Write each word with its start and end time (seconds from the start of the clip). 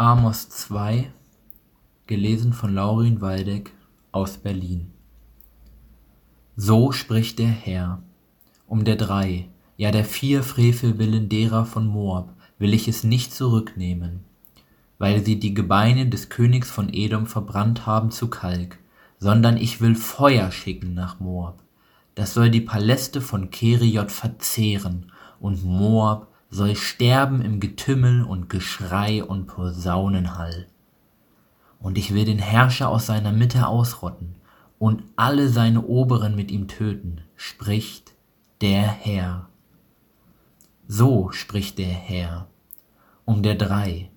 Amos 0.00 0.48
2, 0.48 1.12
gelesen 2.06 2.54
von 2.54 2.74
Laurin 2.74 3.20
Waldeck 3.20 3.74
aus 4.12 4.38
Berlin. 4.38 4.92
So 6.56 6.90
spricht 6.90 7.38
der 7.38 7.50
Herr, 7.50 8.02
um 8.66 8.84
der 8.84 8.96
drei, 8.96 9.50
ja 9.76 9.90
der 9.90 10.06
vier 10.06 10.42
Frevel 10.42 10.96
willen 10.96 11.28
derer 11.28 11.66
von 11.66 11.86
Moab 11.86 12.34
will 12.58 12.72
ich 12.72 12.88
es 12.88 13.04
nicht 13.04 13.34
zurücknehmen, 13.34 14.20
weil 14.96 15.22
sie 15.22 15.38
die 15.38 15.52
Gebeine 15.52 16.08
des 16.08 16.30
Königs 16.30 16.70
von 16.70 16.88
Edom 16.90 17.26
verbrannt 17.26 17.84
haben 17.84 18.10
zu 18.10 18.28
Kalk, 18.28 18.78
sondern 19.18 19.58
ich 19.58 19.82
will 19.82 19.94
Feuer 19.94 20.50
schicken 20.50 20.94
nach 20.94 21.20
Moab. 21.20 21.62
Das 22.14 22.32
soll 22.32 22.48
die 22.48 22.62
Paläste 22.62 23.20
von 23.20 23.50
Keriot 23.50 24.10
verzehren, 24.10 25.12
und 25.40 25.62
Moab 25.62 26.29
soll 26.50 26.74
sterben 26.74 27.40
im 27.40 27.60
Getümmel 27.60 28.24
und 28.24 28.48
Geschrei 28.48 29.22
und 29.22 29.46
Posaunenhall. 29.46 30.66
Und 31.78 31.96
ich 31.96 32.12
will 32.12 32.24
den 32.24 32.40
Herrscher 32.40 32.88
aus 32.88 33.06
seiner 33.06 33.32
Mitte 33.32 33.68
ausrotten 33.68 34.34
und 34.78 35.04
alle 35.16 35.48
seine 35.48 35.82
Oberen 35.82 36.34
mit 36.34 36.50
ihm 36.50 36.66
töten, 36.66 37.22
spricht 37.36 38.14
der 38.60 38.82
Herr. 38.82 39.48
So 40.88 41.30
spricht 41.30 41.78
der 41.78 41.86
Herr, 41.86 42.48
um 43.24 43.42
der 43.42 43.54
drei, 43.54 44.10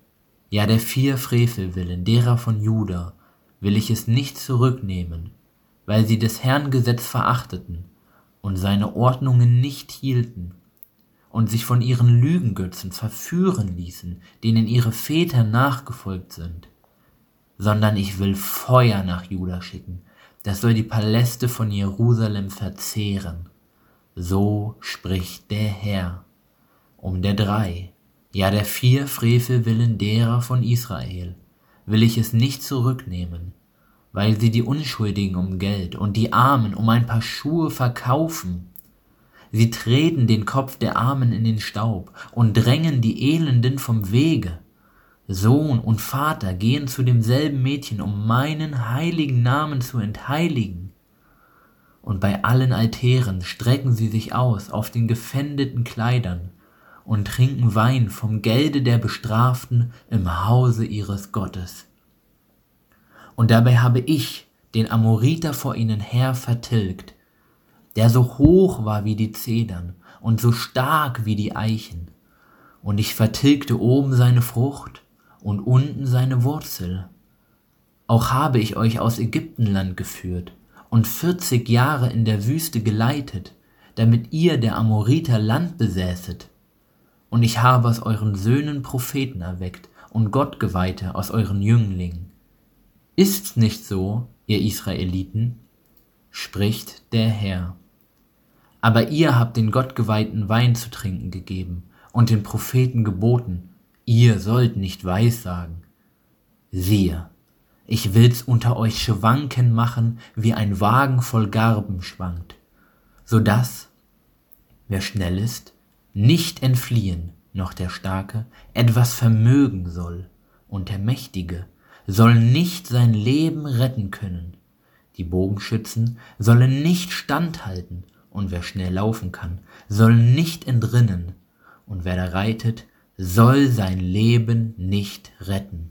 ja 0.50 0.66
der 0.66 0.80
vier 0.80 1.16
Frevel 1.16 1.76
willen, 1.76 2.04
derer 2.04 2.36
von 2.36 2.60
Juda, 2.60 3.14
will 3.60 3.76
ich 3.76 3.90
es 3.90 4.08
nicht 4.08 4.36
zurücknehmen, 4.38 5.30
weil 5.86 6.04
sie 6.04 6.18
des 6.18 6.42
Herrn 6.42 6.70
Gesetz 6.72 7.06
verachteten 7.06 7.84
und 8.40 8.56
seine 8.56 8.96
Ordnungen 8.96 9.60
nicht 9.60 9.92
hielten 9.92 10.54
und 11.34 11.50
sich 11.50 11.64
von 11.64 11.82
ihren 11.82 12.20
Lügengötzen 12.20 12.92
verführen 12.92 13.76
ließen, 13.76 14.22
denen 14.44 14.68
ihre 14.68 14.92
Väter 14.92 15.42
nachgefolgt 15.42 16.32
sind, 16.32 16.68
sondern 17.58 17.96
ich 17.96 18.20
will 18.20 18.36
Feuer 18.36 19.02
nach 19.02 19.24
Juda 19.24 19.60
schicken, 19.60 20.02
das 20.44 20.60
soll 20.60 20.74
die 20.74 20.84
Paläste 20.84 21.48
von 21.48 21.72
Jerusalem 21.72 22.50
verzehren. 22.50 23.48
So 24.14 24.76
spricht 24.78 25.50
der 25.50 25.66
Herr, 25.66 26.24
um 26.98 27.20
der 27.20 27.34
drei, 27.34 27.92
ja 28.32 28.52
der 28.52 28.64
vier 28.64 29.08
Frevel 29.08 29.64
willen 29.66 29.98
derer 29.98 30.40
von 30.40 30.62
Israel, 30.62 31.34
will 31.84 32.04
ich 32.04 32.16
es 32.16 32.32
nicht 32.32 32.62
zurücknehmen, 32.62 33.54
weil 34.12 34.40
sie 34.40 34.52
die 34.52 34.62
Unschuldigen 34.62 35.34
um 35.34 35.58
Geld 35.58 35.96
und 35.96 36.16
die 36.16 36.32
Armen 36.32 36.74
um 36.74 36.88
ein 36.90 37.06
paar 37.06 37.22
Schuhe 37.22 37.72
verkaufen. 37.72 38.70
Sie 39.56 39.70
treten 39.70 40.26
den 40.26 40.46
Kopf 40.46 40.78
der 40.78 40.96
Armen 40.96 41.32
in 41.32 41.44
den 41.44 41.60
Staub 41.60 42.12
und 42.32 42.54
drängen 42.54 43.00
die 43.00 43.36
Elenden 43.36 43.78
vom 43.78 44.10
Wege. 44.10 44.58
Sohn 45.28 45.78
und 45.78 46.00
Vater 46.00 46.54
gehen 46.54 46.88
zu 46.88 47.04
demselben 47.04 47.62
Mädchen, 47.62 48.00
um 48.00 48.26
meinen 48.26 48.90
heiligen 48.90 49.44
Namen 49.44 49.80
zu 49.80 50.00
entheiligen. 50.00 50.90
Und 52.02 52.18
bei 52.18 52.42
allen 52.42 52.72
Altären 52.72 53.42
strecken 53.42 53.92
sie 53.92 54.08
sich 54.08 54.34
aus 54.34 54.70
auf 54.70 54.90
den 54.90 55.06
gefändeten 55.06 55.84
Kleidern 55.84 56.50
und 57.04 57.28
trinken 57.28 57.76
Wein 57.76 58.08
vom 58.08 58.42
Gelde 58.42 58.82
der 58.82 58.98
Bestraften 58.98 59.92
im 60.10 60.48
Hause 60.48 60.84
ihres 60.84 61.30
Gottes. 61.30 61.86
Und 63.36 63.52
dabei 63.52 63.78
habe 63.78 64.00
ich 64.00 64.48
den 64.74 64.90
Amoriter 64.90 65.54
vor 65.54 65.76
ihnen 65.76 66.00
her 66.00 66.34
vertilgt, 66.34 67.14
der 67.96 68.10
so 68.10 68.38
hoch 68.38 68.84
war 68.84 69.04
wie 69.04 69.16
die 69.16 69.32
Zedern 69.32 69.94
und 70.20 70.40
so 70.40 70.52
stark 70.52 71.24
wie 71.24 71.36
die 71.36 71.54
Eichen. 71.54 72.08
Und 72.82 72.98
ich 72.98 73.14
vertilgte 73.14 73.80
oben 73.80 74.14
seine 74.14 74.42
Frucht 74.42 75.02
und 75.40 75.60
unten 75.60 76.06
seine 76.06 76.44
Wurzel. 76.44 77.08
Auch 78.06 78.30
habe 78.30 78.58
ich 78.58 78.76
euch 78.76 79.00
aus 79.00 79.18
Ägyptenland 79.18 79.96
geführt 79.96 80.52
und 80.90 81.06
vierzig 81.06 81.68
Jahre 81.68 82.10
in 82.10 82.24
der 82.24 82.46
Wüste 82.46 82.80
geleitet, 82.80 83.54
damit 83.94 84.32
ihr 84.32 84.58
der 84.58 84.76
Amoriter 84.76 85.38
Land 85.38 85.78
besäßet. 85.78 86.48
Und 87.30 87.42
ich 87.42 87.60
habe 87.62 87.88
aus 87.88 88.00
euren 88.00 88.34
Söhnen 88.34 88.82
Propheten 88.82 89.40
erweckt 89.40 89.88
und 90.10 90.30
Gottgeweihte 90.30 91.14
aus 91.14 91.30
euren 91.30 91.62
Jünglingen. 91.62 92.30
Ist's 93.16 93.56
nicht 93.56 93.84
so, 93.84 94.28
ihr 94.46 94.60
Israeliten? 94.60 95.58
spricht 96.30 97.12
der 97.12 97.28
Herr. 97.28 97.76
Aber 98.84 99.08
ihr 99.08 99.38
habt 99.38 99.56
den 99.56 99.70
Gottgeweihten 99.70 100.50
Wein 100.50 100.74
zu 100.74 100.90
trinken 100.90 101.30
gegeben 101.30 101.84
und 102.12 102.28
den 102.28 102.42
Propheten 102.42 103.02
geboten, 103.02 103.70
ihr 104.04 104.38
sollt 104.38 104.76
nicht 104.76 105.06
weissagen. 105.06 105.84
Siehe, 106.70 107.30
ich 107.86 108.12
will's 108.12 108.42
unter 108.42 108.76
euch 108.76 109.02
schwanken 109.02 109.72
machen, 109.72 110.18
wie 110.34 110.52
ein 110.52 110.80
Wagen 110.80 111.22
voll 111.22 111.48
Garben 111.48 112.02
schwankt, 112.02 112.56
so 113.24 113.40
dass, 113.40 113.88
wer 114.88 115.00
schnell 115.00 115.38
ist, 115.38 115.72
nicht 116.12 116.62
entfliehen, 116.62 117.30
noch 117.54 117.72
der 117.72 117.88
Starke 117.88 118.44
etwas 118.74 119.14
vermögen 119.14 119.88
soll, 119.88 120.28
und 120.68 120.90
der 120.90 120.98
Mächtige 120.98 121.64
soll 122.06 122.34
nicht 122.34 122.86
sein 122.86 123.14
Leben 123.14 123.64
retten 123.64 124.10
können. 124.10 124.58
Die 125.16 125.24
Bogenschützen 125.24 126.18
sollen 126.38 126.82
nicht 126.82 127.12
standhalten, 127.12 128.04
und 128.34 128.50
wer 128.50 128.62
schnell 128.62 128.92
laufen 128.92 129.32
kann, 129.32 129.60
soll 129.88 130.14
nicht 130.14 130.66
entrinnen, 130.66 131.32
und 131.86 132.04
wer 132.04 132.16
da 132.16 132.26
reitet, 132.26 132.84
soll 133.16 133.68
sein 133.68 134.00
Leben 134.00 134.74
nicht 134.76 135.32
retten. 135.40 135.90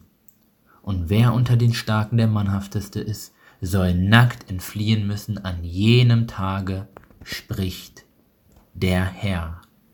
Und 0.81 1.09
wer 1.09 1.33
unter 1.33 1.55
den 1.55 1.73
Starken 1.73 2.17
der 2.17 2.27
Mannhafteste 2.27 2.99
ist, 2.99 3.33
soll 3.61 3.93
nackt 3.93 4.49
entfliehen 4.49 5.07
müssen 5.07 5.37
an 5.37 5.63
jenem 5.63 6.27
Tage, 6.27 6.89
spricht 7.23 8.03
der 8.73 9.05
Herr. 9.05 9.61